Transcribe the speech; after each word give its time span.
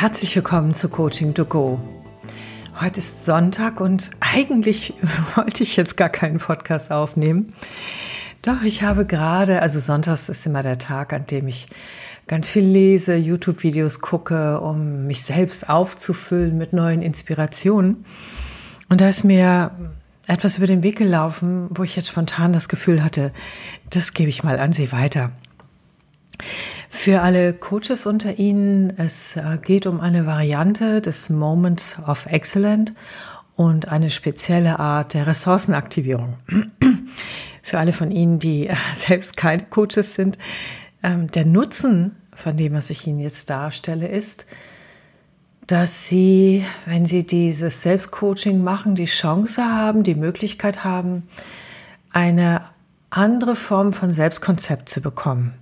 Herzlich 0.00 0.34
willkommen 0.34 0.72
zu 0.72 0.88
Coaching 0.88 1.34
to 1.34 1.44
Go. 1.44 1.78
Heute 2.80 3.00
ist 3.00 3.26
Sonntag 3.26 3.82
und 3.82 4.10
eigentlich 4.20 4.94
wollte 5.36 5.62
ich 5.62 5.76
jetzt 5.76 5.98
gar 5.98 6.08
keinen 6.08 6.38
Podcast 6.38 6.90
aufnehmen. 6.90 7.52
Doch 8.40 8.62
ich 8.62 8.82
habe 8.82 9.04
gerade, 9.04 9.60
also 9.60 9.78
Sonntags 9.78 10.30
ist 10.30 10.46
immer 10.46 10.62
der 10.62 10.78
Tag, 10.78 11.12
an 11.12 11.26
dem 11.26 11.48
ich 11.48 11.68
ganz 12.28 12.48
viel 12.48 12.64
lese, 12.64 13.14
YouTube-Videos 13.14 14.00
gucke, 14.00 14.60
um 14.60 15.06
mich 15.06 15.20
selbst 15.22 15.68
aufzufüllen 15.68 16.56
mit 16.56 16.72
neuen 16.72 17.02
Inspirationen. 17.02 18.06
Und 18.88 19.02
da 19.02 19.08
ist 19.10 19.24
mir 19.24 19.70
etwas 20.26 20.56
über 20.56 20.66
den 20.66 20.82
Weg 20.82 20.96
gelaufen, 20.96 21.68
wo 21.68 21.82
ich 21.82 21.94
jetzt 21.94 22.08
spontan 22.08 22.54
das 22.54 22.70
Gefühl 22.70 23.04
hatte, 23.04 23.34
das 23.90 24.14
gebe 24.14 24.30
ich 24.30 24.42
mal 24.44 24.60
an 24.60 24.72
Sie 24.72 24.92
weiter. 24.92 25.32
Für 27.02 27.22
alle 27.22 27.54
Coaches 27.54 28.04
unter 28.04 28.38
Ihnen, 28.38 28.92
es 28.98 29.34
äh, 29.36 29.56
geht 29.62 29.86
um 29.86 30.02
eine 30.02 30.26
Variante 30.26 31.00
des 31.00 31.30
Moment 31.30 31.96
of 32.06 32.26
Excellence 32.26 32.92
und 33.56 33.88
eine 33.88 34.10
spezielle 34.10 34.78
Art 34.78 35.14
der 35.14 35.26
Ressourcenaktivierung. 35.26 36.36
Für 37.62 37.78
alle 37.78 37.94
von 37.94 38.10
Ihnen, 38.10 38.38
die 38.38 38.66
äh, 38.66 38.74
selbst 38.94 39.38
keine 39.38 39.64
Coaches 39.64 40.12
sind, 40.12 40.36
ähm, 41.02 41.30
der 41.30 41.46
Nutzen 41.46 42.16
von 42.36 42.58
dem, 42.58 42.74
was 42.74 42.90
ich 42.90 43.06
Ihnen 43.06 43.20
jetzt 43.20 43.48
darstelle, 43.48 44.06
ist, 44.06 44.44
dass 45.66 46.06
Sie, 46.06 46.66
wenn 46.84 47.06
Sie 47.06 47.24
dieses 47.24 47.80
Selbstcoaching 47.80 48.62
machen, 48.62 48.94
die 48.94 49.06
Chance 49.06 49.64
haben, 49.64 50.02
die 50.02 50.16
Möglichkeit 50.16 50.84
haben, 50.84 51.26
eine 52.10 52.60
andere 53.08 53.56
Form 53.56 53.94
von 53.94 54.12
Selbstkonzept 54.12 54.90
zu 54.90 55.00
bekommen 55.00 55.54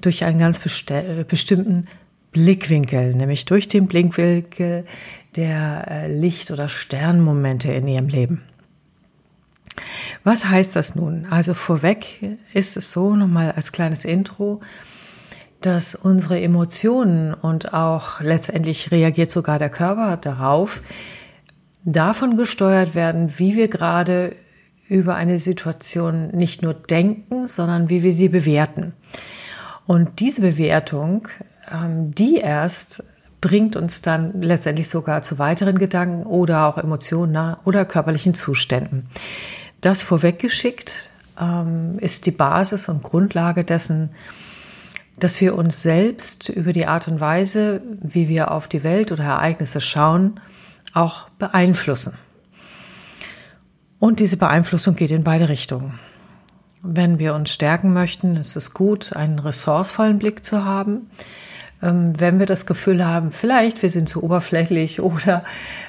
durch 0.00 0.24
einen 0.24 0.38
ganz 0.38 0.60
bestimmten 0.60 1.86
Blickwinkel, 2.32 3.14
nämlich 3.14 3.44
durch 3.44 3.68
den 3.68 3.86
Blickwinkel 3.86 4.84
der 5.36 5.86
äh, 5.88 6.12
Licht- 6.12 6.50
oder 6.50 6.68
Sternmomente 6.68 7.72
in 7.72 7.86
ihrem 7.88 8.08
Leben. 8.08 8.42
Was 10.24 10.44
heißt 10.44 10.76
das 10.76 10.94
nun? 10.94 11.26
Also 11.30 11.54
vorweg 11.54 12.06
ist 12.52 12.76
es 12.76 12.92
so, 12.92 13.14
nochmal 13.14 13.52
als 13.52 13.72
kleines 13.72 14.04
Intro, 14.04 14.60
dass 15.60 15.94
unsere 15.94 16.40
Emotionen 16.40 17.34
und 17.34 17.72
auch 17.72 18.20
letztendlich 18.20 18.90
reagiert 18.90 19.30
sogar 19.30 19.58
der 19.58 19.70
Körper 19.70 20.16
darauf, 20.16 20.82
davon 21.84 22.36
gesteuert 22.36 22.94
werden, 22.94 23.38
wie 23.38 23.56
wir 23.56 23.68
gerade 23.68 24.34
über 24.88 25.14
eine 25.14 25.38
Situation 25.38 26.28
nicht 26.28 26.62
nur 26.62 26.74
denken, 26.74 27.46
sondern 27.46 27.88
wie 27.88 28.02
wir 28.02 28.12
sie 28.12 28.28
bewerten. 28.28 28.92
Und 29.86 30.20
diese 30.20 30.40
Bewertung, 30.40 31.28
ähm, 31.72 32.14
die 32.14 32.36
erst 32.36 33.04
bringt 33.40 33.76
uns 33.76 34.00
dann 34.00 34.40
letztendlich 34.40 34.88
sogar 34.88 35.20
zu 35.20 35.38
weiteren 35.38 35.78
Gedanken 35.78 36.24
oder 36.24 36.66
auch 36.66 36.78
Emotionen 36.78 37.56
oder 37.64 37.84
körperlichen 37.84 38.32
Zuständen. 38.32 39.06
Das 39.82 40.02
vorweggeschickt 40.02 41.10
ähm, 41.38 41.98
ist 41.98 42.24
die 42.24 42.30
Basis 42.30 42.88
und 42.88 43.02
Grundlage 43.02 43.64
dessen, 43.64 44.08
dass 45.18 45.40
wir 45.42 45.56
uns 45.56 45.82
selbst 45.82 46.48
über 46.48 46.72
die 46.72 46.86
Art 46.86 47.06
und 47.06 47.20
Weise, 47.20 47.82
wie 48.00 48.28
wir 48.28 48.50
auf 48.50 48.66
die 48.66 48.82
Welt 48.82 49.12
oder 49.12 49.24
Ereignisse 49.24 49.82
schauen, 49.82 50.40
auch 50.94 51.28
beeinflussen. 51.38 52.16
Und 53.98 54.20
diese 54.20 54.38
Beeinflussung 54.38 54.96
geht 54.96 55.10
in 55.10 55.24
beide 55.24 55.48
Richtungen. 55.48 55.98
Wenn 56.86 57.18
wir 57.18 57.34
uns 57.34 57.50
stärken 57.50 57.94
möchten, 57.94 58.36
ist 58.36 58.56
es 58.56 58.74
gut, 58.74 59.14
einen 59.14 59.38
ressourcevollen 59.38 60.18
Blick 60.18 60.44
zu 60.44 60.64
haben. 60.64 61.08
Ähm, 61.82 62.12
wenn 62.20 62.38
wir 62.38 62.46
das 62.46 62.66
Gefühl 62.66 63.04
haben, 63.04 63.30
vielleicht 63.30 63.80
wir 63.80 63.88
sind 63.88 64.08
zu 64.08 64.22
oberflächlich 64.22 65.00
oder 65.00 65.44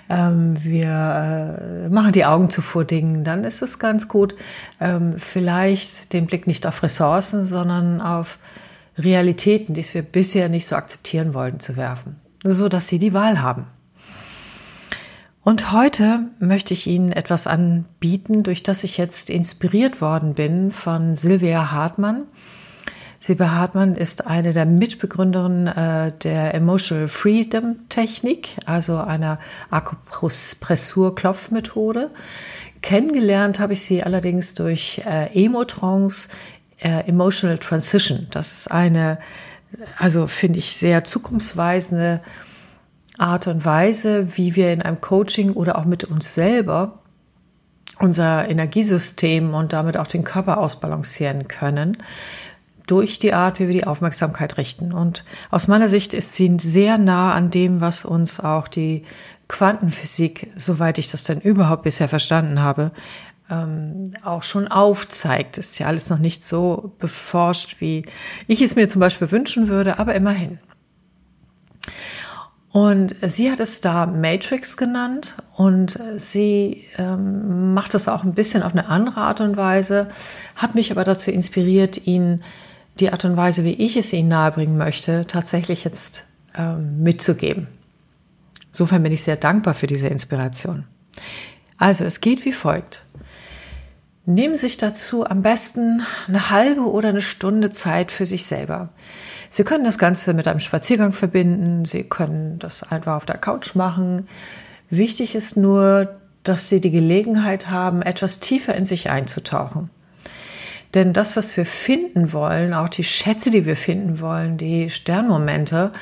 ähm, 0.09 0.55
wir 0.63 1.59
äh, 1.85 1.89
machen 1.89 2.13
die 2.13 2.23
Augen 2.25 2.50
zu 2.50 2.61
vor 2.61 2.85
Dingen, 2.85 3.25
dann 3.25 3.44
ist 3.44 3.61
es 3.61 3.78
ganz 3.78 4.07
gut, 4.07 4.35
ähm, 4.79 5.16
vielleicht 5.17 6.13
den 6.13 6.28
Blick 6.28 6.47
nicht 6.47 6.66
auf 6.66 6.81
Ressourcen, 6.81 7.44
sondern 7.44 8.00
auf 8.00 8.39
Realitäten, 8.97 9.73
die 9.73 9.84
wir 9.94 10.01
bisher 10.01 10.47
nicht 10.47 10.66
so 10.66 10.78
akzeptieren 10.78 11.34
wollten, 11.34 11.59
zu 11.59 11.75
werfen, 11.75 12.16
so 12.45 12.69
dass 12.69 12.88
sie 12.88 13.00
die 13.00 13.13
Wahl 13.13 13.41
haben. 13.41 13.67
Und 15.45 15.72
heute 15.72 16.25
möchte 16.39 16.73
ich 16.73 16.88
Ihnen 16.88 17.11
etwas 17.11 17.45
anbieten, 17.45 18.41
durch 18.41 18.63
das 18.63 18.83
ich 18.83 18.97
jetzt 18.97 19.29
inspiriert 19.29 20.01
worden 20.01 20.33
bin 20.33 20.72
von 20.72 21.16
Sylvia 21.16 21.72
Hartmann. 21.72 22.23
Silvia 23.19 23.51
Hartmann 23.51 23.94
ist 23.94 24.25
eine 24.25 24.53
der 24.53 24.66
Mitbegründerinnen 24.66 25.67
äh, 25.67 26.13
der 26.23 26.55
Emotional 26.55 27.07
Freedom 27.07 27.75
Technik, 27.89 28.57
also 28.66 28.97
einer 28.97 29.38
Akupressur-Klopfmethode. 29.69 32.09
Kennengelernt 32.81 33.59
habe 33.59 33.73
ich 33.73 33.81
sie 33.81 34.01
allerdings 34.01 34.55
durch 34.55 35.03
äh, 35.05 35.45
Emotrance 35.45 36.29
äh, 36.79 37.07
Emotional 37.07 37.59
Transition. 37.59 38.25
Das 38.31 38.51
ist 38.51 38.72
eine, 38.72 39.19
also 40.00 40.25
finde 40.25 40.57
ich, 40.57 40.75
sehr 40.75 41.03
zukunftsweisende 41.03 42.22
Art 43.18 43.48
und 43.48 43.66
Weise, 43.66 44.38
wie 44.38 44.56
wir 44.56 44.74
in 44.74 44.81
einem 44.81 45.02
Coaching 45.02 45.53
oder 45.53 45.78
auch 45.78 45.86
mit 45.86 46.03
uns 46.03 46.34
selber 46.34 47.00
unser 48.00 48.50
Energiesystem 48.50 49.53
und 49.53 49.74
damit 49.74 49.98
auch 49.98 50.08
den 50.08 50.24
Körper 50.24 50.58
ausbalancieren 50.58 51.48
können 51.48 51.98
durch 52.88 53.20
die 53.20 53.34
Art, 53.34 53.59
wie 53.59 53.68
wir 53.68 53.74
die 53.74 53.88
Aufmerksamkeit 53.88 54.58
richten. 54.58 54.92
Und 54.92 55.24
aus 55.50 55.68
meiner 55.68 55.88
Sicht 55.88 56.14
ist 56.14 56.34
sie 56.36 56.58
sehr 56.59 56.98
nah 56.98 57.34
an 57.34 57.50
dem, 57.50 57.81
was 57.81 58.06
uns 58.06 58.40
auch 58.40 58.68
die 58.68 59.03
Quantenphysik, 59.47 60.52
soweit 60.56 60.97
ich 60.97 61.09
das 61.09 61.24
denn 61.24 61.40
überhaupt 61.40 61.84
bisher 61.84 62.09
verstanden 62.09 62.62
habe, 62.62 62.92
ähm, 63.50 64.12
auch 64.24 64.44
schon 64.44 64.68
aufzeigt. 64.68 65.58
Ist 65.58 65.80
ja 65.80 65.88
alles 65.88 66.09
noch 66.09 66.20
nicht 66.20 66.44
so 66.44 66.94
beforscht, 67.00 67.80
wie 67.80 68.06
ich 68.47 68.62
es 68.62 68.76
mir 68.76 68.88
zum 68.88 69.00
Beispiel 69.00 69.32
wünschen 69.32 69.68
würde, 69.68 70.00
aber 70.00 70.16
immerhin. 70.16 70.59
Und 72.75 73.16
sie 73.22 73.50
hat 73.50 73.62
es 73.62 73.80
da 73.80 74.06
Matrix 74.06 74.75
genannt 74.75 75.38
und 75.56 75.97
sie 76.18 76.84
ähm, 76.97 77.74
macht 77.74 77.96
es 77.96 78.09
auch 78.09 78.25
ein 78.25 78.34
bisschen 78.34 78.63
auf 78.63 78.74
eine 78.74 78.90
andere 78.90 79.22
Art 79.22 79.40
und 79.40 79.56
Weise, 79.56 80.09
hat 80.58 80.75
mich 80.75 80.91
aber 80.91 81.06
dazu 81.06 81.31
inspiriert, 81.31 82.06
ihn 82.06 82.44
die 83.00 83.14
Art 83.14 83.24
und 83.24 83.38
Weise, 83.38 83.64
wie 83.64 83.75
ich 83.75 83.96
es 83.96 84.12
ihnen 84.12 84.28
nahebringen 84.28 84.75
möchte, 84.78 85.25
tatsächlich 85.25 85.85
jetzt 85.85 86.25
ähm, 86.53 87.02
mitzugeben. 87.02 87.68
Insofern 88.74 89.03
bin 89.03 89.14
ich 89.14 89.24
sehr 89.24 89.38
dankbar 89.38 89.74
für 89.74 89.88
diese 89.88 90.09
Inspiration. 90.09 90.84
Also 91.78 92.03
es 92.03 92.19
geht 92.19 92.44
wie 92.44 92.52
folgt. 92.52 93.06
Nehmen 94.25 94.58
Sie 94.58 94.64
sich 94.64 94.75
dazu 94.75 95.25
am 95.25 95.44
besten 95.44 96.02
eine 96.28 96.50
halbe 96.50 96.81
oder 96.81 97.08
eine 97.08 97.22
Stunde 97.22 97.72
Zeit 97.72 98.12
für 98.12 98.25
sich 98.25 98.46
selber. 98.46 98.90
Sie 99.55 99.63
können 99.63 99.85
das 99.85 99.97
Ganze 99.97 100.33
mit 100.33 100.49
einem 100.49 100.59
Spaziergang 100.59 101.13
verbinden. 101.13 101.85
Sie 101.85 102.03
können 102.03 102.59
das 102.59 102.83
einfach 102.83 103.16
auf 103.16 103.25
der 103.25 103.38
Couch 103.38 103.73
machen. 103.73 104.27
Wichtig 104.89 105.33
ist 105.33 105.55
nur, 105.55 106.13
dass 106.43 106.67
Sie 106.67 106.81
die 106.81 106.91
Gelegenheit 106.91 107.69
haben, 107.69 108.01
etwas 108.01 108.41
tiefer 108.41 108.75
in 108.75 108.85
sich 108.85 109.09
einzutauchen. 109.09 109.89
Denn 110.93 111.13
das, 111.13 111.38
was 111.38 111.55
wir 111.55 111.66
finden 111.66 112.33
wollen, 112.33 112.73
auch 112.73 112.89
die 112.89 113.05
Schätze, 113.05 113.49
die 113.49 113.66
wir 113.66 113.77
finden 113.77 114.19
wollen, 114.19 114.57
die 114.57 114.89
Sternmomente, 114.89 115.93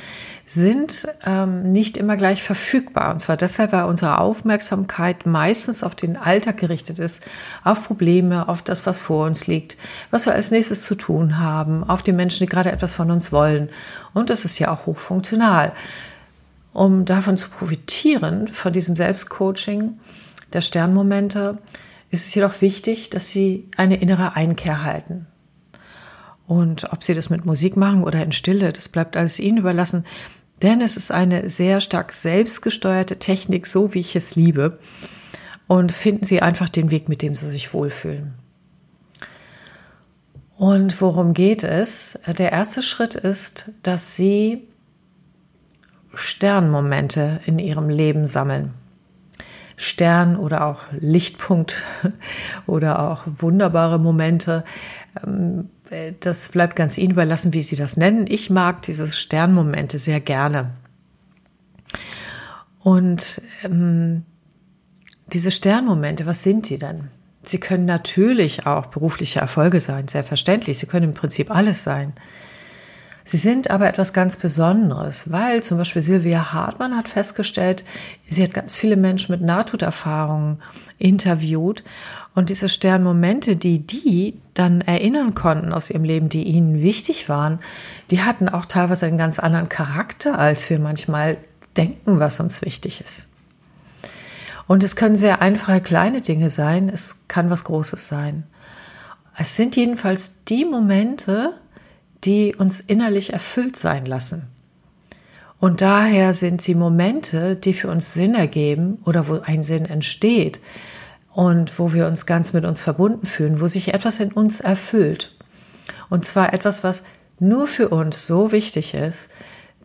sind 0.46 1.08
ähm, 1.26 1.64
nicht 1.64 1.96
immer 1.96 2.18
gleich 2.18 2.44
verfügbar. 2.44 3.14
Und 3.14 3.22
zwar 3.22 3.38
deshalb, 3.38 3.72
weil 3.72 3.86
unsere 3.86 4.20
Aufmerksamkeit 4.20 5.26
meistens 5.26 5.84
auf 5.84 5.96
den 5.96 6.18
Alltag 6.18 6.58
gerichtet 6.58 7.00
ist, 7.00 7.24
auf 7.64 7.86
Probleme, 7.86 8.50
auf 8.50 8.62
das, 8.62 8.86
was 8.86 9.00
vor 9.00 9.26
uns 9.26 9.48
liegt, 9.48 9.78
was 10.12 10.26
wir 10.26 10.34
als 10.34 10.52
nächstes 10.52 10.82
zu 10.82 10.96
tun 10.96 11.40
haben, 11.40 11.84
auf 11.84 12.02
die 12.02 12.12
Menschen, 12.12 12.46
die 12.46 12.52
gerade 12.52 12.72
etwas 12.72 12.94
von 12.94 13.10
uns 13.10 13.32
wollen. 13.32 13.70
Und 14.14 14.30
das 14.30 14.44
ist 14.44 14.60
ja 14.60 14.72
auch 14.72 14.86
hochfunktional. 14.86 15.72
Um 16.74 17.06
davon 17.06 17.38
zu 17.38 17.50
profitieren, 17.50 18.48
von 18.48 18.74
diesem 18.74 18.96
Selbstcoaching 18.96 20.00
der 20.52 20.62
Sternmomente, 20.62 21.60
ist 22.10 22.28
es 22.28 22.36
jedoch 22.36 22.62
wichtig, 22.62 23.10
dass 23.10 23.30
Sie 23.30 23.70
eine 23.78 23.96
innere 23.96 24.36
Einkehr 24.36 24.84
halten. 24.84 25.26
Und 26.48 26.92
ob 26.92 27.04
sie 27.04 27.14
das 27.14 27.30
mit 27.30 27.46
Musik 27.46 27.78
machen 27.78 28.04
oder 28.04 28.24
in 28.24 28.32
Stille, 28.32 28.74
das 28.74 28.90
bleibt 28.90 29.16
alles 29.16 29.40
ihnen 29.40 29.58
überlassen. 29.58 30.06
Denn 30.62 30.82
es 30.82 30.98
ist 30.98 31.12
eine 31.12 31.50
sehr 31.50 31.82
stark 31.82 32.12
selbstgesteuerte 32.14 33.18
Technik, 33.20 33.68
so 33.68 33.94
wie 33.94 34.00
ich 34.00 34.16
es 34.16 34.36
liebe. 34.36 34.80
Und 35.68 35.92
finden 35.92 36.26
Sie 36.26 36.42
einfach 36.42 36.70
den 36.70 36.92
Weg, 36.92 37.10
mit 37.10 37.22
dem 37.22 37.36
Sie 37.36 37.50
sich 37.50 37.74
wohlfühlen. 37.74 38.34
Und 40.56 41.02
worum 41.02 41.34
geht 41.34 41.64
es? 41.64 42.20
Der 42.38 42.52
erste 42.52 42.82
Schritt 42.82 43.16
ist, 43.16 43.72
dass 43.82 44.16
Sie 44.16 44.68
Sternmomente 46.14 47.40
in 47.46 47.60
Ihrem 47.60 47.90
Leben 47.90 48.28
sammeln. 48.28 48.74
Stern 49.84 50.36
oder 50.36 50.66
auch 50.66 50.82
Lichtpunkt 51.00 51.86
oder 52.68 53.00
auch 53.12 53.24
wunderbare 53.26 54.00
Momente. 54.00 54.64
Ähm, 55.26 55.70
das 56.22 56.50
bleibt 56.50 56.76
ganz 56.76 56.98
Ihnen 56.98 57.12
überlassen, 57.12 57.54
wie 57.54 57.62
Sie 57.62 57.76
das 57.76 57.98
nennen. 57.98 58.26
Ich 58.28 58.50
mag 58.50 58.82
diese 58.82 59.12
Sternmomente 59.12 60.00
sehr 60.00 60.20
gerne. 60.20 60.72
Und 62.80 63.42
ähm, 63.64 64.24
diese 65.28 65.52
Sternmomente, 65.52 66.26
was 66.26 66.44
sind 66.44 66.70
die 66.70 66.78
denn? 66.78 67.10
Sie 67.44 67.60
können 67.60 67.86
natürlich 67.86 68.66
auch 68.66 68.88
berufliche 68.88 69.40
Erfolge 69.40 69.80
sein, 69.80 70.08
selbstverständlich. 70.08 70.78
Sie 70.78 70.88
können 70.88 71.10
im 71.10 71.14
Prinzip 71.14 71.52
alles 71.52 71.84
sein. 71.84 72.14
Sie 73.26 73.38
sind 73.38 73.72
aber 73.72 73.88
etwas 73.88 74.12
ganz 74.12 74.36
Besonderes, 74.36 75.32
weil 75.32 75.64
zum 75.64 75.78
Beispiel 75.78 76.02
Silvia 76.02 76.52
Hartmann 76.52 76.98
hat 76.98 77.08
festgestellt, 77.08 77.86
sie 78.30 78.44
hat 78.44 78.54
ganz 78.54 78.76
viele 78.76 78.98
Menschen 78.98 79.32
mit 79.32 79.42
Nahtoderfahrungen 79.42 80.62
interviewt 80.98 81.84
und 82.36 82.50
diese 82.50 82.68
Sternmomente, 82.68 83.56
die 83.56 83.80
die 83.80 84.40
dann 84.54 84.82
erinnern 84.82 85.36
konnten 85.36 85.72
aus 85.72 85.90
ihrem 85.90 86.04
Leben, 86.04 86.30
die 86.30 86.44
ihnen 86.44 86.82
wichtig 86.82 87.30
waren, 87.30 87.60
die 88.12 88.22
hatten 88.22 88.50
auch 88.50 88.66
teilweise 88.66 89.06
einen 89.06 89.18
ganz 89.18 89.40
anderen 89.40 89.70
Charakter, 89.70 90.38
als 90.38 90.70
wir 90.70 90.80
manchmal 90.80 91.38
denken, 91.78 92.20
was 92.20 92.40
uns 92.40 92.62
wichtig 92.62 93.02
ist. 93.02 93.30
Und 94.68 94.84
es 94.84 94.96
können 94.96 95.16
sehr 95.16 95.42
einfache 95.42 95.82
kleine 95.82 96.22
Dinge 96.22 96.50
sein, 96.50 96.90
es 96.90 97.18
kann 97.28 97.50
was 97.50 97.64
Großes 97.64 98.08
sein. 98.08 98.44
Es 99.38 99.56
sind 99.56 99.76
jedenfalls 99.76 100.44
die 100.46 100.66
Momente, 100.66 101.54
die 102.26 102.56
uns 102.56 102.80
innerlich 102.80 103.34
erfüllt 103.34 103.78
sein 103.78 104.06
lassen. 104.06 104.48
Und 105.60 105.82
daher 105.82 106.34
sind 106.34 106.62
sie 106.62 106.76
Momente, 106.76 107.56
die 107.56 107.74
für 107.74 107.90
uns 107.90 108.14
Sinn 108.14 108.36
ergeben 108.36 109.00
oder 109.06 109.28
wo 109.30 109.40
ein 109.40 109.64
Sinn 109.64 109.86
entsteht 109.86 110.60
und 111.32 111.80
wo 111.80 111.94
wir 111.94 112.08
uns 112.08 112.26
ganz 112.26 112.54
mit 112.54 112.66
uns 112.66 112.82
verbunden 112.82 113.26
fühlen, 113.26 113.62
wo 113.62 113.68
sich 113.68 113.94
etwas 113.94 114.20
in 114.20 114.32
uns 114.32 114.60
erfüllt. 114.60 115.36
Und 116.10 116.26
zwar 116.26 116.54
etwas, 116.54 116.84
was 116.84 117.04
nur 117.40 117.68
für 117.68 117.90
uns 117.90 118.28
so 118.28 118.52
wichtig 118.52 118.94
ist, 118.94 119.30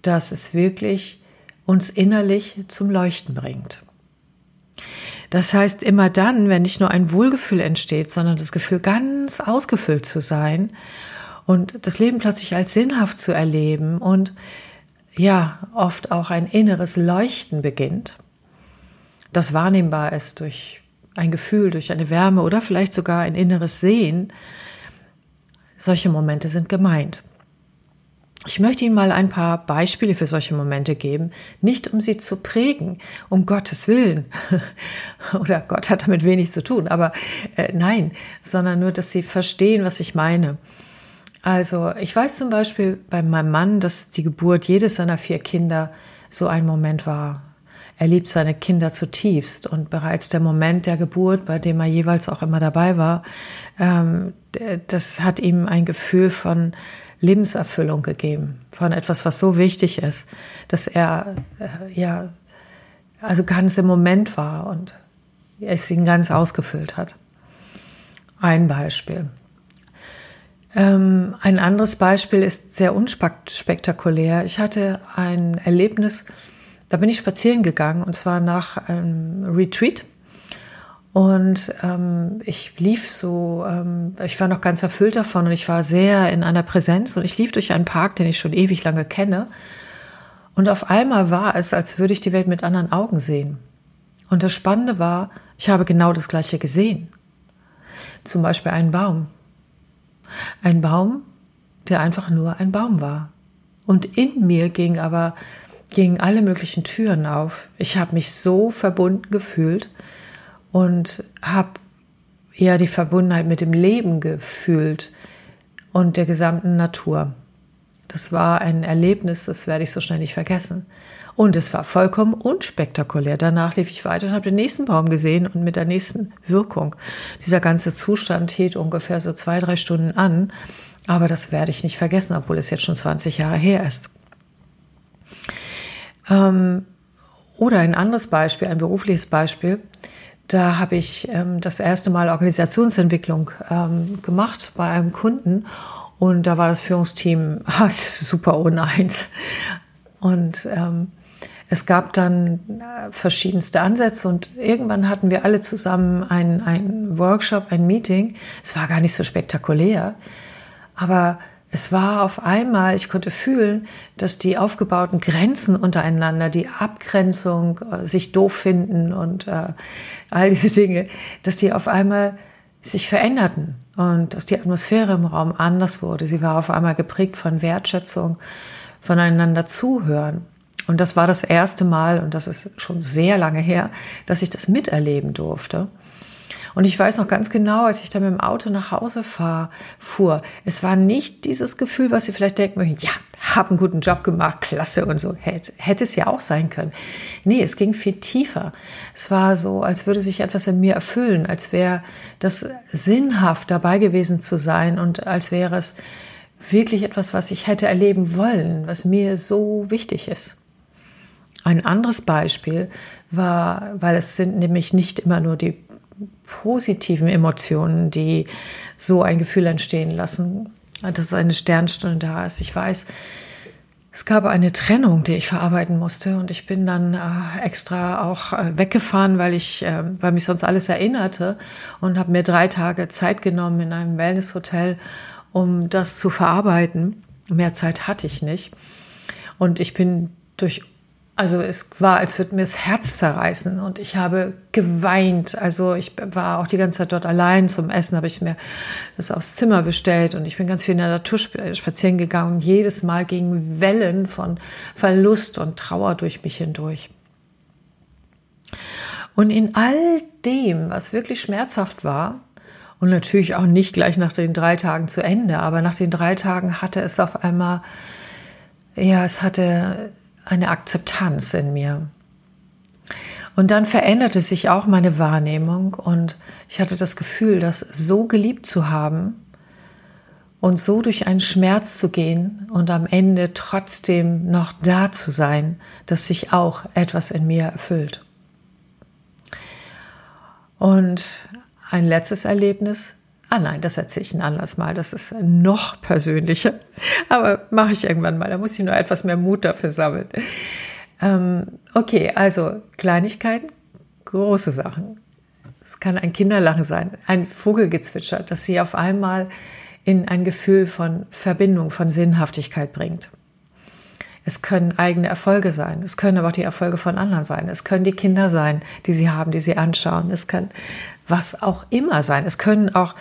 dass 0.02 0.32
es 0.32 0.52
wirklich 0.52 1.22
uns 1.64 1.90
innerlich 1.90 2.64
zum 2.68 2.90
Leuchten 2.90 3.34
bringt. 3.34 3.82
Das 5.30 5.52
heißt, 5.52 5.82
immer 5.82 6.08
dann, 6.08 6.48
wenn 6.48 6.62
nicht 6.62 6.80
nur 6.80 6.90
ein 6.90 7.12
Wohlgefühl 7.12 7.60
entsteht, 7.60 8.10
sondern 8.10 8.36
das 8.36 8.52
Gefühl, 8.52 8.80
ganz 8.80 9.40
ausgefüllt 9.40 10.06
zu 10.06 10.20
sein 10.20 10.72
und 11.48 11.86
das 11.86 11.98
Leben 11.98 12.18
plötzlich 12.18 12.54
als 12.54 12.74
sinnhaft 12.74 13.18
zu 13.18 13.32
erleben 13.32 13.96
und 13.98 14.34
ja, 15.16 15.60
oft 15.74 16.12
auch 16.12 16.30
ein 16.30 16.46
inneres 16.46 16.98
Leuchten 16.98 17.62
beginnt, 17.62 18.18
das 19.32 19.54
wahrnehmbar 19.54 20.12
ist 20.12 20.40
durch 20.40 20.82
ein 21.14 21.30
Gefühl, 21.30 21.70
durch 21.70 21.90
eine 21.90 22.10
Wärme 22.10 22.42
oder 22.42 22.60
vielleicht 22.60 22.92
sogar 22.92 23.22
ein 23.22 23.34
inneres 23.34 23.80
Sehen. 23.80 24.30
Solche 25.78 26.10
Momente 26.10 26.50
sind 26.50 26.68
gemeint. 26.68 27.22
Ich 28.46 28.60
möchte 28.60 28.84
Ihnen 28.84 28.94
mal 28.94 29.10
ein 29.10 29.30
paar 29.30 29.64
Beispiele 29.64 30.14
für 30.14 30.26
solche 30.26 30.54
Momente 30.54 30.96
geben, 30.96 31.30
nicht 31.62 31.88
um 31.88 32.02
sie 32.02 32.18
zu 32.18 32.36
prägen, 32.36 32.98
um 33.30 33.46
Gottes 33.46 33.88
Willen. 33.88 34.26
Oder 35.40 35.60
Gott 35.66 35.88
hat 35.88 36.02
damit 36.02 36.24
wenig 36.24 36.52
zu 36.52 36.62
tun, 36.62 36.88
aber 36.88 37.12
äh, 37.56 37.72
nein, 37.72 38.12
sondern 38.42 38.80
nur, 38.80 38.92
dass 38.92 39.12
Sie 39.12 39.22
verstehen, 39.22 39.82
was 39.82 39.98
ich 40.00 40.14
meine. 40.14 40.58
Also 41.42 41.92
ich 41.94 42.14
weiß 42.14 42.36
zum 42.36 42.50
Beispiel 42.50 42.98
bei 43.08 43.22
meinem 43.22 43.50
Mann, 43.50 43.80
dass 43.80 44.10
die 44.10 44.22
Geburt 44.22 44.66
jedes 44.66 44.96
seiner 44.96 45.18
vier 45.18 45.38
Kinder 45.38 45.92
so 46.28 46.46
ein 46.46 46.66
Moment 46.66 47.06
war. 47.06 47.42
Er 47.96 48.06
liebt 48.06 48.28
seine 48.28 48.54
Kinder 48.54 48.92
zutiefst 48.92 49.66
und 49.66 49.90
bereits 49.90 50.28
der 50.28 50.40
Moment 50.40 50.86
der 50.86 50.96
Geburt, 50.96 51.46
bei 51.46 51.58
dem 51.58 51.80
er 51.80 51.86
jeweils 51.86 52.28
auch 52.28 52.42
immer 52.42 52.60
dabei 52.60 52.96
war, 52.96 53.24
ähm, 53.78 54.34
das 54.86 55.20
hat 55.20 55.40
ihm 55.40 55.66
ein 55.66 55.84
Gefühl 55.84 56.30
von 56.30 56.72
Lebenserfüllung 57.20 58.02
gegeben, 58.02 58.60
von 58.70 58.92
etwas, 58.92 59.24
was 59.24 59.40
so 59.40 59.58
wichtig 59.58 60.00
ist, 60.00 60.28
dass 60.68 60.86
er 60.86 61.34
äh, 61.58 61.92
ja 61.92 62.28
also 63.20 63.42
ganz 63.42 63.76
im 63.78 63.86
Moment 63.86 64.36
war 64.36 64.68
und 64.68 64.94
es 65.60 65.90
ihn 65.90 66.04
ganz 66.04 66.30
ausgefüllt 66.30 66.96
hat. 66.96 67.16
Ein 68.40 68.68
Beispiel. 68.68 69.28
Ähm, 70.78 71.34
ein 71.40 71.58
anderes 71.58 71.96
Beispiel 71.96 72.40
ist 72.44 72.72
sehr 72.72 72.94
unspektakulär. 72.94 74.44
Ich 74.44 74.60
hatte 74.60 75.00
ein 75.16 75.54
Erlebnis, 75.58 76.24
da 76.88 76.98
bin 76.98 77.08
ich 77.08 77.16
spazieren 77.16 77.64
gegangen 77.64 78.04
und 78.04 78.14
zwar 78.14 78.38
nach 78.38 78.76
einem 78.88 79.56
Retreat. 79.56 80.04
Und 81.12 81.74
ähm, 81.82 82.42
ich 82.44 82.78
lief 82.78 83.10
so, 83.10 83.64
ähm, 83.68 84.14
ich 84.24 84.38
war 84.38 84.46
noch 84.46 84.60
ganz 84.60 84.84
erfüllt 84.84 85.16
davon 85.16 85.46
und 85.46 85.52
ich 85.52 85.68
war 85.68 85.82
sehr 85.82 86.32
in 86.32 86.44
einer 86.44 86.62
Präsenz 86.62 87.16
und 87.16 87.24
ich 87.24 87.36
lief 87.38 87.50
durch 87.50 87.72
einen 87.72 87.84
Park, 87.84 88.14
den 88.14 88.28
ich 88.28 88.38
schon 88.38 88.52
ewig 88.52 88.84
lange 88.84 89.04
kenne. 89.04 89.48
Und 90.54 90.68
auf 90.68 90.90
einmal 90.90 91.28
war 91.28 91.56
es, 91.56 91.74
als 91.74 91.98
würde 91.98 92.12
ich 92.12 92.20
die 92.20 92.32
Welt 92.32 92.46
mit 92.46 92.62
anderen 92.62 92.92
Augen 92.92 93.18
sehen. 93.18 93.58
Und 94.30 94.44
das 94.44 94.52
Spannende 94.52 95.00
war, 95.00 95.30
ich 95.58 95.70
habe 95.70 95.84
genau 95.84 96.12
das 96.12 96.28
Gleiche 96.28 96.60
gesehen. 96.60 97.08
Zum 98.22 98.42
Beispiel 98.42 98.70
einen 98.70 98.92
Baum. 98.92 99.26
Ein 100.62 100.80
Baum, 100.80 101.22
der 101.88 102.00
einfach 102.00 102.30
nur 102.30 102.58
ein 102.58 102.72
Baum 102.72 103.00
war. 103.00 103.32
Und 103.86 104.04
in 104.18 104.46
mir 104.46 104.68
ging 104.68 104.98
aber 104.98 105.34
gingen 105.90 106.20
alle 106.20 106.42
möglichen 106.42 106.84
Türen 106.84 107.26
auf. 107.26 107.68
Ich 107.78 107.96
habe 107.96 108.14
mich 108.14 108.32
so 108.32 108.70
verbunden 108.70 109.30
gefühlt 109.30 109.88
und 110.72 111.24
habe 111.40 111.70
ja 112.54 112.76
die 112.76 112.86
Verbundenheit 112.86 113.46
mit 113.46 113.60
dem 113.60 113.72
Leben 113.72 114.20
gefühlt 114.20 115.12
und 115.92 116.16
der 116.16 116.26
gesamten 116.26 116.76
Natur. 116.76 117.32
Das 118.08 118.32
war 118.32 118.60
ein 118.62 118.82
Erlebnis, 118.82 119.44
das 119.44 119.66
werde 119.66 119.84
ich 119.84 119.90
so 119.90 120.00
schnell 120.00 120.18
nicht 120.18 120.34
vergessen. 120.34 120.86
Und 121.36 121.54
es 121.54 121.72
war 121.72 121.84
vollkommen 121.84 122.34
unspektakulär. 122.34 123.36
Danach 123.36 123.76
lief 123.76 123.90
ich 123.90 124.04
weiter 124.04 124.26
und 124.26 124.32
habe 124.32 124.42
den 124.42 124.56
nächsten 124.56 124.86
Baum 124.86 125.08
gesehen 125.08 125.46
und 125.46 125.62
mit 125.62 125.76
der 125.76 125.84
nächsten 125.84 126.32
Wirkung. 126.46 126.96
Dieser 127.46 127.60
ganze 127.60 127.90
Zustand 127.90 128.50
hielt 128.50 128.74
ungefähr 128.74 129.20
so 129.20 129.32
zwei, 129.32 129.60
drei 129.60 129.76
Stunden 129.76 130.16
an. 130.16 130.52
Aber 131.06 131.28
das 131.28 131.52
werde 131.52 131.70
ich 131.70 131.84
nicht 131.84 131.96
vergessen, 131.96 132.34
obwohl 132.34 132.58
es 132.58 132.70
jetzt 132.70 132.82
schon 132.82 132.96
20 132.96 133.38
Jahre 133.38 133.56
her 133.56 133.86
ist. 133.86 134.10
Ähm, 136.28 136.86
oder 137.56 137.78
ein 137.78 137.94
anderes 137.94 138.26
Beispiel, 138.26 138.68
ein 138.68 138.78
berufliches 138.78 139.26
Beispiel. 139.26 139.80
Da 140.48 140.78
habe 140.78 140.96
ich 140.96 141.28
ähm, 141.30 141.60
das 141.60 141.78
erste 141.78 142.10
Mal 142.10 142.30
Organisationsentwicklung 142.30 143.50
ähm, 143.70 144.22
gemacht 144.22 144.72
bei 144.76 144.88
einem 144.88 145.12
Kunden 145.12 145.66
und 146.18 146.46
da 146.46 146.58
war 146.58 146.68
das 146.68 146.80
Führungsteam 146.80 147.60
ah, 147.64 147.90
super 147.90 148.58
uneins. 148.58 149.28
Und 150.20 150.66
ähm, 150.70 151.12
es 151.70 151.86
gab 151.86 152.12
dann 152.14 152.80
äh, 152.80 153.12
verschiedenste 153.12 153.80
Ansätze 153.80 154.28
und 154.28 154.48
irgendwann 154.56 155.08
hatten 155.08 155.30
wir 155.30 155.44
alle 155.44 155.60
zusammen 155.60 156.24
einen, 156.24 156.62
einen 156.62 157.18
Workshop, 157.18 157.66
ein 157.70 157.86
Meeting. 157.86 158.34
Es 158.62 158.74
war 158.74 158.88
gar 158.88 159.00
nicht 159.00 159.14
so 159.14 159.22
spektakulär, 159.22 160.14
aber 160.96 161.38
es 161.70 161.92
war 161.92 162.22
auf 162.22 162.42
einmal, 162.42 162.96
ich 162.96 163.10
konnte 163.10 163.30
fühlen, 163.30 163.86
dass 164.16 164.38
die 164.38 164.56
aufgebauten 164.56 165.20
Grenzen 165.20 165.76
untereinander, 165.76 166.48
die 166.48 166.68
Abgrenzung, 166.68 167.80
äh, 167.92 168.06
sich 168.06 168.32
doof 168.32 168.54
finden 168.54 169.12
und 169.12 169.46
äh, 169.46 169.68
all 170.30 170.48
diese 170.48 170.70
Dinge, 170.70 171.08
dass 171.42 171.56
die 171.56 171.72
auf 171.72 171.86
einmal 171.86 172.38
sich 172.80 173.08
veränderten 173.08 173.74
und 173.98 174.34
dass 174.34 174.46
die 174.46 174.54
Atmosphäre 174.54 175.14
im 175.14 175.26
Raum 175.26 175.52
anders 175.58 176.02
wurde. 176.02 176.28
Sie 176.28 176.40
war 176.40 176.56
auf 176.56 176.70
einmal 176.70 176.94
geprägt 176.94 177.36
von 177.36 177.62
Wertschätzung, 177.62 178.38
voneinander 179.00 179.66
zuhören. 179.66 180.46
Und 180.86 181.00
das 181.00 181.16
war 181.16 181.26
das 181.26 181.42
erste 181.42 181.84
Mal, 181.84 182.20
und 182.20 182.32
das 182.32 182.46
ist 182.46 182.80
schon 182.80 183.00
sehr 183.00 183.36
lange 183.38 183.58
her, 183.58 183.90
dass 184.24 184.42
ich 184.42 184.50
das 184.50 184.68
miterleben 184.68 185.34
durfte. 185.34 185.88
Und 186.76 186.84
ich 186.84 186.96
weiß 186.96 187.18
noch 187.18 187.26
ganz 187.26 187.50
genau, 187.50 187.86
als 187.86 188.04
ich 188.04 188.10
dann 188.10 188.22
mit 188.22 188.30
dem 188.30 188.40
Auto 188.40 188.70
nach 188.70 188.92
Hause 188.92 189.24
fahr, 189.24 189.70
fuhr, 189.98 190.42
es 190.64 190.84
war 190.84 190.94
nicht 190.94 191.44
dieses 191.44 191.76
Gefühl, 191.76 192.12
was 192.12 192.26
Sie 192.26 192.32
vielleicht 192.32 192.58
denken 192.58 192.78
möchten, 192.78 193.04
ja, 193.04 193.10
hab 193.40 193.70
einen 193.70 193.78
guten 193.78 194.00
Job 194.00 194.24
gemacht, 194.24 194.60
klasse 194.60 195.06
und 195.06 195.20
so. 195.20 195.34
Hätte, 195.34 195.72
hätte 195.76 196.04
es 196.04 196.16
ja 196.16 196.26
auch 196.26 196.40
sein 196.40 196.70
können. 196.70 196.92
Nee, 197.44 197.62
es 197.62 197.76
ging 197.76 197.94
viel 197.94 198.14
tiefer. 198.14 198.72
Es 199.14 199.30
war 199.30 199.56
so, 199.56 199.82
als 199.82 200.06
würde 200.06 200.22
sich 200.22 200.40
etwas 200.40 200.66
in 200.66 200.80
mir 200.80 200.94
erfüllen, 200.94 201.46
als 201.46 201.72
wäre 201.72 202.02
das 202.38 202.66
sinnhaft 202.92 203.70
dabei 203.70 203.98
gewesen 203.98 204.40
zu 204.40 204.58
sein 204.58 204.98
und 204.98 205.26
als 205.26 205.52
wäre 205.52 205.76
es 205.76 205.94
wirklich 206.70 207.04
etwas, 207.04 207.34
was 207.34 207.50
ich 207.50 207.66
hätte 207.66 207.86
erleben 207.86 208.36
wollen, 208.36 208.86
was 208.86 209.04
mir 209.04 209.38
so 209.38 209.86
wichtig 209.88 210.28
ist. 210.28 210.56
Ein 211.64 211.84
anderes 211.84 212.22
Beispiel 212.22 212.90
war, 213.30 213.94
weil 214.00 214.16
es 214.16 214.36
sind 214.36 214.58
nämlich 214.58 214.92
nicht 214.92 215.20
immer 215.20 215.40
nur 215.40 215.56
die 215.56 215.76
positiven 216.46 217.28
Emotionen, 217.28 218.10
die 218.10 218.46
so 218.96 219.22
ein 219.22 219.38
Gefühl 219.38 219.66
entstehen 219.66 220.10
lassen, 220.10 220.70
dass 221.02 221.32
eine 221.32 221.52
Sternstunde 221.52 222.18
da 222.18 222.46
ist. 222.46 222.60
Ich 222.60 222.74
weiß, 222.74 223.06
es 224.10 224.24
gab 224.24 224.46
eine 224.46 224.72
Trennung, 224.72 225.22
die 225.22 225.34
ich 225.34 225.46
verarbeiten 225.46 225.98
musste 225.98 226.38
und 226.38 226.50
ich 226.50 226.66
bin 226.66 226.86
dann 226.86 227.14
äh, 227.14 227.64
extra 227.64 228.28
auch 228.28 228.52
äh, 228.52 228.76
weggefahren, 228.76 229.38
weil 229.38 229.54
ich, 229.54 229.84
äh, 229.84 230.02
weil 230.20 230.32
mich 230.32 230.44
sonst 230.44 230.64
alles 230.64 230.88
erinnerte 230.88 231.58
und 232.00 232.18
habe 232.18 232.32
mir 232.32 232.42
drei 232.42 232.68
Tage 232.68 233.08
Zeit 233.08 233.42
genommen 233.42 233.80
in 233.80 233.92
einem 233.92 234.18
Wellnesshotel, 234.18 234.98
um 235.52 235.88
das 235.88 236.18
zu 236.18 236.30
verarbeiten. 236.30 237.22
Mehr 237.48 237.74
Zeit 237.74 238.08
hatte 238.08 238.26
ich 238.26 238.42
nicht 238.42 238.72
und 239.58 239.78
ich 239.78 239.94
bin 239.94 240.30
durch 240.56 240.82
also 241.38 241.60
es 241.60 241.88
war, 242.00 242.16
als 242.16 242.36
würde 242.36 242.56
mir 242.56 242.62
das 242.62 242.84
Herz 242.84 243.18
zerreißen 243.18 243.78
und 243.78 244.00
ich 244.00 244.16
habe 244.16 244.54
geweint. 244.72 245.56
Also 245.56 245.94
ich 245.94 246.12
war 246.32 246.58
auch 246.58 246.66
die 246.66 246.76
ganze 246.76 246.98
Zeit 246.98 247.12
dort 247.12 247.26
allein. 247.26 247.68
Zum 247.68 247.90
Essen 247.90 248.16
habe 248.16 248.26
ich 248.26 248.42
mir 248.42 248.56
das 249.16 249.30
aufs 249.30 249.54
Zimmer 249.54 249.82
bestellt 249.82 250.34
und 250.34 250.46
ich 250.46 250.56
bin 250.56 250.66
ganz 250.66 250.82
viel 250.82 250.92
in 250.92 250.98
der 250.98 251.10
Natur 251.10 251.38
spazieren 251.38 252.18
gegangen 252.18 252.54
und 252.56 252.64
jedes 252.64 253.04
Mal 253.04 253.24
gingen 253.24 253.80
Wellen 253.80 254.26
von 254.26 254.58
Verlust 254.96 255.58
und 255.58 255.78
Trauer 255.78 256.16
durch 256.16 256.42
mich 256.42 256.56
hindurch. 256.56 257.08
Und 259.36 259.50
in 259.50 259.76
all 259.76 260.22
dem, 260.44 260.90
was 260.90 261.12
wirklich 261.12 261.40
schmerzhaft 261.40 262.02
war, 262.02 262.40
und 262.98 263.10
natürlich 263.10 263.54
auch 263.54 263.66
nicht 263.66 263.92
gleich 263.92 264.18
nach 264.18 264.32
den 264.32 264.52
drei 264.52 264.74
Tagen 264.74 265.06
zu 265.06 265.22
Ende, 265.22 265.60
aber 265.60 265.82
nach 265.82 265.94
den 265.94 266.10
drei 266.10 266.34
Tagen 266.34 266.82
hatte 266.82 267.00
es 267.00 267.20
auf 267.20 267.44
einmal, 267.44 267.82
ja, 268.96 269.24
es 269.24 269.40
hatte 269.40 270.10
eine 270.50 270.68
Akzeptanz 270.68 271.54
in 271.54 271.72
mir. 271.72 272.08
Und 273.56 273.70
dann 273.70 273.86
veränderte 273.86 274.40
sich 274.40 274.68
auch 274.68 274.86
meine 274.86 275.18
Wahrnehmung 275.18 275.94
und 275.94 276.36
ich 276.68 276.80
hatte 276.80 276.96
das 276.96 277.16
Gefühl, 277.16 277.58
das 277.58 277.80
so 277.80 278.24
geliebt 278.24 278.66
zu 278.66 278.88
haben 278.88 279.34
und 280.60 280.78
so 280.78 281.02
durch 281.02 281.26
einen 281.26 281.40
Schmerz 281.40 281.98
zu 281.98 282.10
gehen 282.10 282.68
und 282.70 282.90
am 282.90 283.06
Ende 283.06 283.54
trotzdem 283.54 284.50
noch 284.50 284.72
da 284.72 285.10
zu 285.10 285.30
sein, 285.30 285.80
dass 286.06 286.26
sich 286.28 286.52
auch 286.52 286.84
etwas 286.94 287.30
in 287.30 287.46
mir 287.46 287.64
erfüllt. 287.64 288.24
Und 290.78 291.48
ein 291.90 292.06
letztes 292.06 292.44
Erlebnis. 292.44 293.16
Ah 293.50 293.58
nein, 293.58 293.80
das 293.80 293.96
erzähle 293.96 294.24
ich 294.24 294.34
ein 294.34 294.42
anderes 294.42 294.76
Mal. 294.76 294.94
Das 294.94 295.12
ist 295.12 295.34
noch 295.40 296.00
persönlicher. 296.02 296.74
Aber 297.28 297.66
mache 297.70 297.92
ich 297.92 298.04
irgendwann 298.04 298.38
mal. 298.38 298.50
Da 298.50 298.58
muss 298.58 298.78
ich 298.78 298.84
nur 298.84 298.94
etwas 298.94 299.24
mehr 299.24 299.36
Mut 299.36 299.64
dafür 299.64 299.90
sammeln. 299.90 300.28
Ähm, 301.20 301.78
okay, 301.94 302.32
also 302.34 302.82
Kleinigkeiten, 302.96 303.68
große 304.26 304.70
Sachen. 304.70 305.20
Es 305.82 306.00
kann 306.00 306.18
ein 306.18 306.34
Kinderlachen 306.34 306.84
sein, 306.84 307.12
ein 307.26 307.46
Vogelgezwitscher, 307.46 308.40
das 308.40 308.64
sie 308.64 308.78
auf 308.78 308.94
einmal 308.94 309.48
in 310.04 310.28
ein 310.28 310.44
Gefühl 310.44 310.84
von 310.84 311.26
Verbindung, 311.30 311.90
von 311.90 312.10
Sinnhaftigkeit 312.10 312.92
bringt. 312.92 313.30
Es 314.48 314.62
können 314.62 314.98
eigene 314.98 315.28
Erfolge 315.28 315.72
sein. 315.72 316.00
Es 316.02 316.16
können 316.16 316.38
aber 316.38 316.48
auch 316.48 316.52
die 316.52 316.62
Erfolge 316.62 316.96
von 316.96 317.18
anderen 317.18 317.44
sein. 317.44 317.68
Es 317.68 317.84
können 317.84 318.02
die 318.02 318.12
Kinder 318.12 318.48
sein, 318.48 318.80
die 319.04 319.12
sie 319.12 319.28
haben, 319.28 319.50
die 319.50 319.60
sie 319.60 319.76
anschauen. 319.76 320.30
Es 320.30 320.46
kann 320.46 320.70
was 321.26 321.60
auch 321.60 321.84
immer 321.90 322.22
sein. 322.22 322.46
Es 322.46 322.56
können 322.56 322.94
auch, 322.94 323.14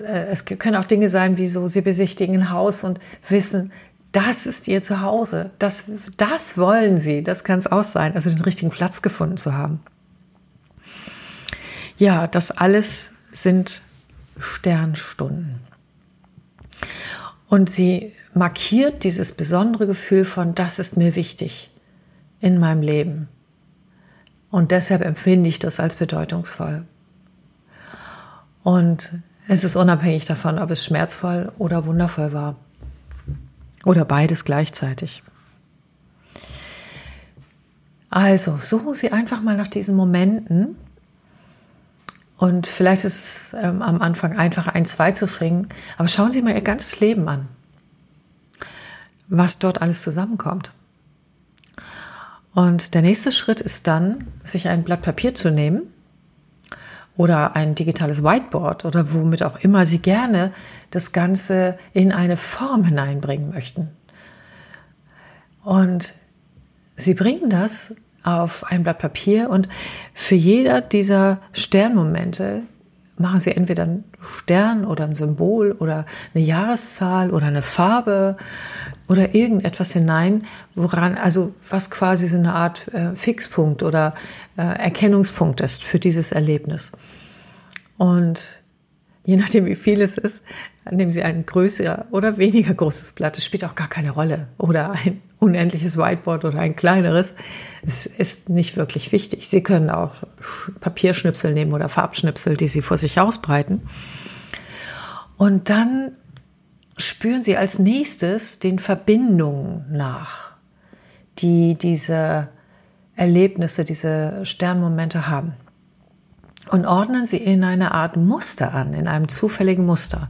äh, 0.00 0.26
es 0.26 0.44
können 0.44 0.74
auch 0.74 0.84
Dinge 0.84 1.08
sein, 1.08 1.38
wie 1.38 1.46
so, 1.46 1.68
sie 1.68 1.82
besichtigen 1.82 2.34
ein 2.34 2.50
Haus 2.50 2.82
und 2.82 2.98
wissen, 3.28 3.70
das 4.10 4.44
ist 4.44 4.66
ihr 4.66 4.82
Zuhause. 4.82 5.52
Das, 5.60 5.84
das 6.16 6.58
wollen 6.58 6.98
sie. 6.98 7.22
Das 7.22 7.44
kann 7.44 7.60
es 7.60 7.70
auch 7.70 7.84
sein. 7.84 8.16
Also 8.16 8.28
den 8.28 8.40
richtigen 8.40 8.72
Platz 8.72 9.02
gefunden 9.02 9.36
zu 9.36 9.54
haben. 9.54 9.78
Ja, 11.96 12.26
das 12.26 12.50
alles 12.50 13.12
sind 13.30 13.82
Sternstunden. 14.36 15.60
Und 17.48 17.70
sie 17.70 18.14
markiert 18.34 19.04
dieses 19.04 19.32
besondere 19.32 19.86
Gefühl 19.86 20.24
von, 20.24 20.54
das 20.54 20.78
ist 20.78 20.96
mir 20.96 21.14
wichtig 21.14 21.70
in 22.40 22.58
meinem 22.58 22.82
Leben. 22.82 23.28
Und 24.50 24.70
deshalb 24.70 25.02
empfinde 25.02 25.48
ich 25.48 25.58
das 25.58 25.80
als 25.80 25.96
bedeutungsvoll. 25.96 26.84
Und 28.62 29.12
es 29.48 29.64
ist 29.64 29.76
unabhängig 29.76 30.24
davon, 30.24 30.58
ob 30.58 30.70
es 30.70 30.84
schmerzvoll 30.84 31.52
oder 31.58 31.86
wundervoll 31.86 32.32
war. 32.32 32.56
Oder 33.84 34.04
beides 34.04 34.44
gleichzeitig. 34.44 35.22
Also 38.10 38.58
suchen 38.58 38.94
Sie 38.94 39.10
einfach 39.10 39.42
mal 39.42 39.56
nach 39.56 39.68
diesen 39.68 39.96
Momenten. 39.96 40.76
Und 42.36 42.66
vielleicht 42.66 43.04
ist 43.04 43.14
es 43.14 43.54
ähm, 43.54 43.82
am 43.82 44.02
Anfang 44.02 44.36
einfach 44.36 44.68
ein, 44.68 44.84
zwei 44.84 45.12
zu 45.12 45.26
bringen. 45.26 45.68
Aber 45.96 46.08
schauen 46.08 46.30
Sie 46.30 46.42
mal 46.42 46.54
Ihr 46.54 46.60
ganzes 46.60 47.00
Leben 47.00 47.28
an 47.28 47.48
was 49.32 49.58
dort 49.58 49.80
alles 49.80 50.02
zusammenkommt. 50.02 50.72
Und 52.54 52.94
der 52.94 53.00
nächste 53.00 53.32
Schritt 53.32 53.62
ist 53.62 53.86
dann, 53.86 54.26
sich 54.44 54.68
ein 54.68 54.84
Blatt 54.84 55.00
Papier 55.00 55.34
zu 55.34 55.50
nehmen 55.50 55.84
oder 57.16 57.56
ein 57.56 57.74
digitales 57.74 58.22
Whiteboard 58.22 58.84
oder 58.84 59.12
womit 59.12 59.42
auch 59.42 59.58
immer 59.60 59.86
Sie 59.86 60.00
gerne 60.00 60.52
das 60.90 61.12
Ganze 61.12 61.78
in 61.94 62.12
eine 62.12 62.36
Form 62.36 62.84
hineinbringen 62.84 63.50
möchten. 63.50 63.88
Und 65.64 66.14
Sie 66.96 67.14
bringen 67.14 67.48
das 67.48 67.94
auf 68.22 68.70
ein 68.70 68.82
Blatt 68.82 68.98
Papier 68.98 69.48
und 69.48 69.68
für 70.12 70.34
jeder 70.34 70.82
dieser 70.82 71.40
Sternmomente 71.52 72.64
machen 73.16 73.40
Sie 73.40 73.52
entweder 73.56 73.84
einen 73.84 74.04
Stern 74.20 74.84
oder 74.84 75.04
ein 75.04 75.14
Symbol 75.14 75.72
oder 75.72 76.04
eine 76.34 76.44
Jahreszahl 76.44 77.30
oder 77.30 77.46
eine 77.46 77.62
Farbe 77.62 78.36
oder 79.12 79.34
irgendetwas 79.34 79.92
hinein, 79.92 80.46
woran, 80.74 81.16
also 81.16 81.54
was 81.68 81.90
quasi 81.90 82.26
so 82.26 82.36
eine 82.36 82.54
Art 82.54 82.88
äh, 82.94 83.14
Fixpunkt 83.14 83.82
oder 83.82 84.14
äh, 84.56 84.62
Erkennungspunkt 84.62 85.60
ist 85.60 85.84
für 85.84 85.98
dieses 85.98 86.32
Erlebnis. 86.32 86.92
Und 87.98 88.62
je 89.24 89.36
nachdem, 89.36 89.66
wie 89.66 89.74
viel 89.74 90.00
es 90.00 90.16
ist, 90.16 90.42
nehmen 90.90 91.10
Sie 91.10 91.22
ein 91.22 91.44
größer 91.44 92.06
oder 92.10 92.38
weniger 92.38 92.72
großes 92.72 93.12
Blatt. 93.12 93.36
Es 93.36 93.44
spielt 93.44 93.64
auch 93.64 93.74
gar 93.74 93.88
keine 93.88 94.12
Rolle. 94.12 94.48
Oder 94.56 94.92
ein 94.92 95.20
unendliches 95.38 95.98
Whiteboard 95.98 96.46
oder 96.46 96.58
ein 96.58 96.74
kleineres. 96.74 97.34
Es 97.84 98.06
ist 98.06 98.48
nicht 98.48 98.76
wirklich 98.76 99.12
wichtig. 99.12 99.46
Sie 99.46 99.62
können 99.62 99.90
auch 99.90 100.14
Papierschnipsel 100.80 101.52
nehmen 101.52 101.74
oder 101.74 101.88
Farbschnipsel, 101.90 102.56
die 102.56 102.68
Sie 102.68 102.82
vor 102.82 102.96
sich 102.96 103.20
ausbreiten. 103.20 103.82
Und 105.36 105.68
dann 105.68 106.12
spüren 107.06 107.42
Sie 107.42 107.56
als 107.56 107.78
nächstes 107.78 108.58
den 108.58 108.78
Verbindungen 108.78 109.86
nach, 109.90 110.52
die 111.38 111.76
diese 111.76 112.48
Erlebnisse, 113.16 113.84
diese 113.84 114.44
Sternmomente 114.44 115.28
haben. 115.28 115.54
Und 116.70 116.86
ordnen 116.86 117.26
sie 117.26 117.38
in 117.38 117.64
eine 117.64 117.92
Art 117.92 118.16
Muster 118.16 118.72
an, 118.72 118.94
in 118.94 119.08
einem 119.08 119.28
zufälligen 119.28 119.84
Muster. 119.84 120.28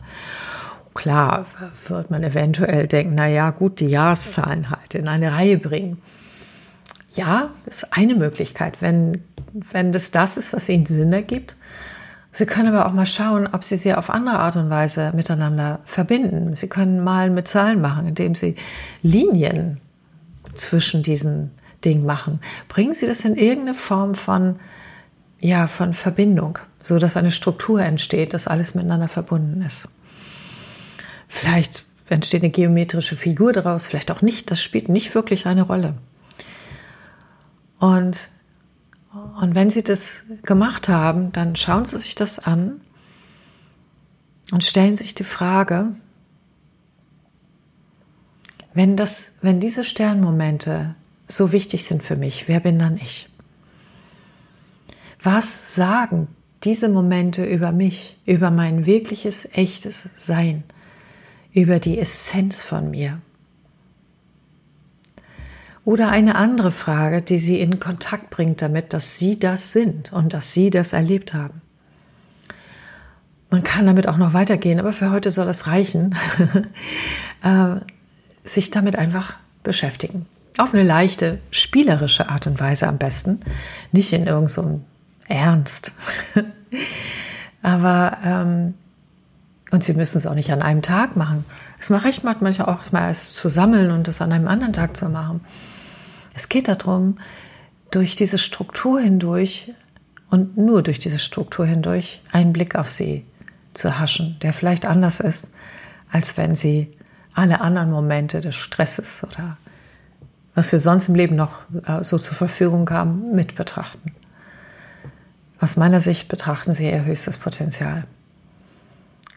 Klar 0.95 1.47
wird 1.87 2.11
man 2.11 2.23
eventuell 2.23 2.87
denken, 2.87 3.14
na 3.14 3.26
ja, 3.29 3.50
gut, 3.50 3.81
die 3.81 3.87
Jahreszahlen 3.87 4.71
halt 4.71 4.95
in 4.95 5.09
eine 5.09 5.33
Reihe 5.33 5.59
bringen. 5.59 5.99
Ja, 7.12 7.50
ist 7.67 7.97
eine 7.97 8.14
Möglichkeit, 8.14 8.81
wenn, 8.81 9.23
wenn 9.52 9.93
das 9.93 10.11
das 10.11 10.37
ist, 10.37 10.52
was 10.52 10.69
ihnen 10.69 10.87
Sinn 10.87 11.12
ergibt. 11.12 11.57
Sie 12.34 12.46
können 12.46 12.74
aber 12.74 12.86
auch 12.86 12.94
mal 12.94 13.06
schauen, 13.06 13.46
ob 13.52 13.62
Sie 13.62 13.76
sie 13.76 13.94
auf 13.94 14.08
andere 14.08 14.38
Art 14.38 14.56
und 14.56 14.70
Weise 14.70 15.12
miteinander 15.14 15.80
verbinden. 15.84 16.54
Sie 16.54 16.66
können 16.66 17.04
Malen 17.04 17.34
mit 17.34 17.46
Zahlen 17.46 17.80
machen, 17.82 18.06
indem 18.06 18.34
Sie 18.34 18.56
Linien 19.02 19.80
zwischen 20.54 21.02
diesen 21.02 21.50
Dingen 21.84 22.06
machen. 22.06 22.40
Bringen 22.68 22.94
Sie 22.94 23.06
das 23.06 23.24
in 23.26 23.36
irgendeine 23.36 23.74
Form 23.74 24.14
von, 24.14 24.56
ja, 25.40 25.66
von 25.66 25.92
Verbindung, 25.92 26.58
so 26.80 26.98
dass 26.98 27.18
eine 27.18 27.30
Struktur 27.30 27.82
entsteht, 27.82 28.32
dass 28.32 28.48
alles 28.48 28.74
miteinander 28.74 29.08
verbunden 29.08 29.60
ist. 29.60 29.88
Vielleicht 31.28 31.84
entsteht 32.08 32.42
eine 32.42 32.50
geometrische 32.50 33.16
Figur 33.16 33.52
daraus, 33.52 33.86
vielleicht 33.86 34.10
auch 34.10 34.22
nicht. 34.22 34.50
Das 34.50 34.62
spielt 34.62 34.88
nicht 34.88 35.14
wirklich 35.14 35.46
eine 35.46 35.62
Rolle. 35.62 35.94
Und 37.78 38.28
und 39.12 39.54
wenn 39.54 39.71
Sie 39.71 39.83
das 39.83 40.23
gemacht 40.42 40.88
haben, 40.88 41.33
dann 41.33 41.57
schauen 41.57 41.85
Sie 41.85 41.99
sich 41.99 42.14
das 42.14 42.38
an 42.38 42.81
und 44.50 44.64
stellen 44.64 44.97
sich 44.97 45.14
die 45.14 45.25
Frage, 45.25 45.95
wenn, 48.75 48.97
das, 48.97 49.33
wenn 49.42 49.61
diese 49.61 49.85
Sternmomente 49.85 50.95
so 51.28 51.52
wichtig 51.52 51.85
sind 51.85 52.02
für 52.02 52.16
mich, 52.16 52.49
wer 52.49 52.61
bin 52.61 52.78
dann 52.78 52.97
ich? 52.97 53.28
Was 55.23 55.75
sagen 55.75 56.28
diese 56.64 56.88
Momente 56.88 57.45
über 57.45 57.73
mich, 57.73 58.19
über 58.25 58.50
mein 58.50 58.87
wirkliches, 58.87 59.49
echtes 59.52 60.09
Sein, 60.16 60.64
über 61.52 61.81
die 61.81 61.99
Essenz 61.99 62.62
von 62.62 62.90
mir? 62.90 63.21
Oder 65.84 66.10
eine 66.10 66.36
andere 66.36 66.70
Frage, 66.70 67.22
die 67.22 67.38
Sie 67.38 67.60
in 67.60 67.80
Kontakt 67.80 68.30
bringt 68.30 68.62
damit, 68.62 68.92
dass 68.92 69.18
Sie 69.18 69.38
das 69.38 69.72
sind 69.72 70.12
und 70.12 70.32
dass 70.32 70.52
Sie 70.52 70.70
das 70.70 70.92
erlebt 70.92 71.34
haben. 71.34 71.60
Man 73.50 73.64
kann 73.64 73.86
damit 73.86 74.08
auch 74.08 74.16
noch 74.16 74.32
weitergehen, 74.32 74.78
aber 74.78 74.92
für 74.92 75.10
heute 75.10 75.30
soll 75.30 75.48
es 75.48 75.66
reichen, 75.66 76.14
äh, 77.42 77.76
sich 78.44 78.70
damit 78.70 78.96
einfach 78.96 79.36
beschäftigen. 79.62 80.26
Auf 80.56 80.72
eine 80.72 80.84
leichte, 80.84 81.38
spielerische 81.50 82.28
Art 82.28 82.46
und 82.46 82.60
Weise 82.60 82.86
am 82.86 82.98
besten, 82.98 83.40
nicht 83.90 84.12
in 84.12 84.26
irgendeinem 84.26 84.48
so 84.48 84.80
Ernst. 85.26 85.92
aber, 87.62 88.18
ähm, 88.24 88.74
und 89.70 89.82
Sie 89.82 89.94
müssen 89.94 90.18
es 90.18 90.26
auch 90.26 90.34
nicht 90.34 90.52
an 90.52 90.62
einem 90.62 90.82
Tag 90.82 91.16
machen. 91.16 91.44
Es 91.80 91.90
reicht 91.90 92.22
manchmal 92.22 92.52
auch, 92.68 92.80
es 92.80 92.92
mal 92.92 93.08
erst 93.08 93.34
zu 93.34 93.48
sammeln 93.48 93.90
und 93.90 94.06
es 94.06 94.22
an 94.22 94.32
einem 94.32 94.46
anderen 94.46 94.72
Tag 94.72 94.96
zu 94.96 95.08
machen. 95.08 95.40
Es 96.34 96.48
geht 96.48 96.68
darum, 96.68 97.18
durch 97.90 98.14
diese 98.14 98.38
Struktur 98.38 99.00
hindurch 99.00 99.72
und 100.30 100.56
nur 100.56 100.82
durch 100.82 100.98
diese 100.98 101.18
Struktur 101.18 101.66
hindurch 101.66 102.22
einen 102.32 102.52
Blick 102.52 102.74
auf 102.74 102.90
sie 102.90 103.24
zu 103.74 103.88
erhaschen, 103.88 104.38
der 104.42 104.52
vielleicht 104.52 104.86
anders 104.86 105.20
ist, 105.20 105.48
als 106.10 106.36
wenn 106.36 106.56
sie 106.56 106.96
alle 107.34 107.60
anderen 107.60 107.90
Momente 107.90 108.40
des 108.40 108.54
Stresses 108.54 109.24
oder 109.24 109.56
was 110.54 110.70
wir 110.72 110.78
sonst 110.78 111.08
im 111.08 111.14
Leben 111.14 111.36
noch 111.36 111.60
äh, 111.86 112.02
so 112.02 112.18
zur 112.18 112.36
Verfügung 112.36 112.88
haben, 112.90 113.34
mit 113.34 113.54
betrachten. 113.54 114.12
Aus 115.60 115.76
meiner 115.76 116.00
Sicht 116.00 116.28
betrachten 116.28 116.74
sie 116.74 116.90
ihr 116.90 117.04
höchstes 117.04 117.38
Potenzial 117.38 118.04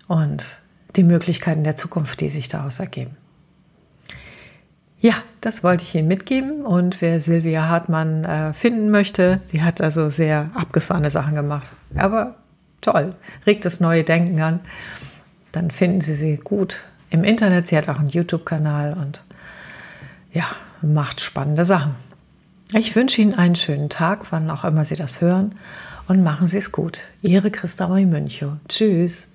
und 0.07 0.57
die 0.95 1.03
Möglichkeiten 1.03 1.63
der 1.63 1.75
Zukunft, 1.75 2.19
die 2.21 2.29
sich 2.29 2.47
daraus 2.47 2.79
ergeben. 2.79 3.15
Ja, 5.05 5.13
das 5.39 5.63
wollte 5.63 5.83
ich 5.83 5.93
Ihnen 5.93 6.07
mitgeben. 6.07 6.65
Und 6.65 6.99
wer 6.99 7.19
Silvia 7.19 7.67
Hartmann 7.69 8.23
äh, 8.25 8.53
finden 8.53 8.89
möchte, 8.89 9.39
die 9.51 9.61
hat 9.61 9.79
also 9.79 10.09
sehr 10.09 10.49
abgefahrene 10.55 11.11
Sachen 11.11 11.35
gemacht. 11.35 11.69
Aber 11.95 12.37
toll, 12.81 13.13
regt 13.45 13.65
das 13.65 13.79
neue 13.79 14.03
Denken 14.03 14.41
an. 14.41 14.61
Dann 15.51 15.69
finden 15.69 16.01
Sie 16.01 16.15
sie 16.15 16.37
gut 16.37 16.85
im 17.11 17.23
Internet. 17.23 17.67
Sie 17.67 17.77
hat 17.77 17.87
auch 17.87 17.99
einen 17.99 18.07
YouTube-Kanal 18.07 18.97
und 18.99 19.23
ja, 20.33 20.45
macht 20.81 21.21
spannende 21.21 21.65
Sachen. 21.65 21.93
Ich 22.73 22.95
wünsche 22.95 23.21
Ihnen 23.21 23.35
einen 23.35 23.53
schönen 23.53 23.89
Tag, 23.89 24.31
wann 24.31 24.49
auch 24.49 24.63
immer 24.65 24.85
Sie 24.85 24.95
das 24.95 25.21
hören. 25.21 25.53
Und 26.07 26.23
machen 26.23 26.47
Sie 26.47 26.57
es 26.57 26.71
gut. 26.71 27.01
Ihre 27.21 27.51
Christa 27.51 27.87
Münchow. 27.87 28.53
Tschüss. 28.67 29.34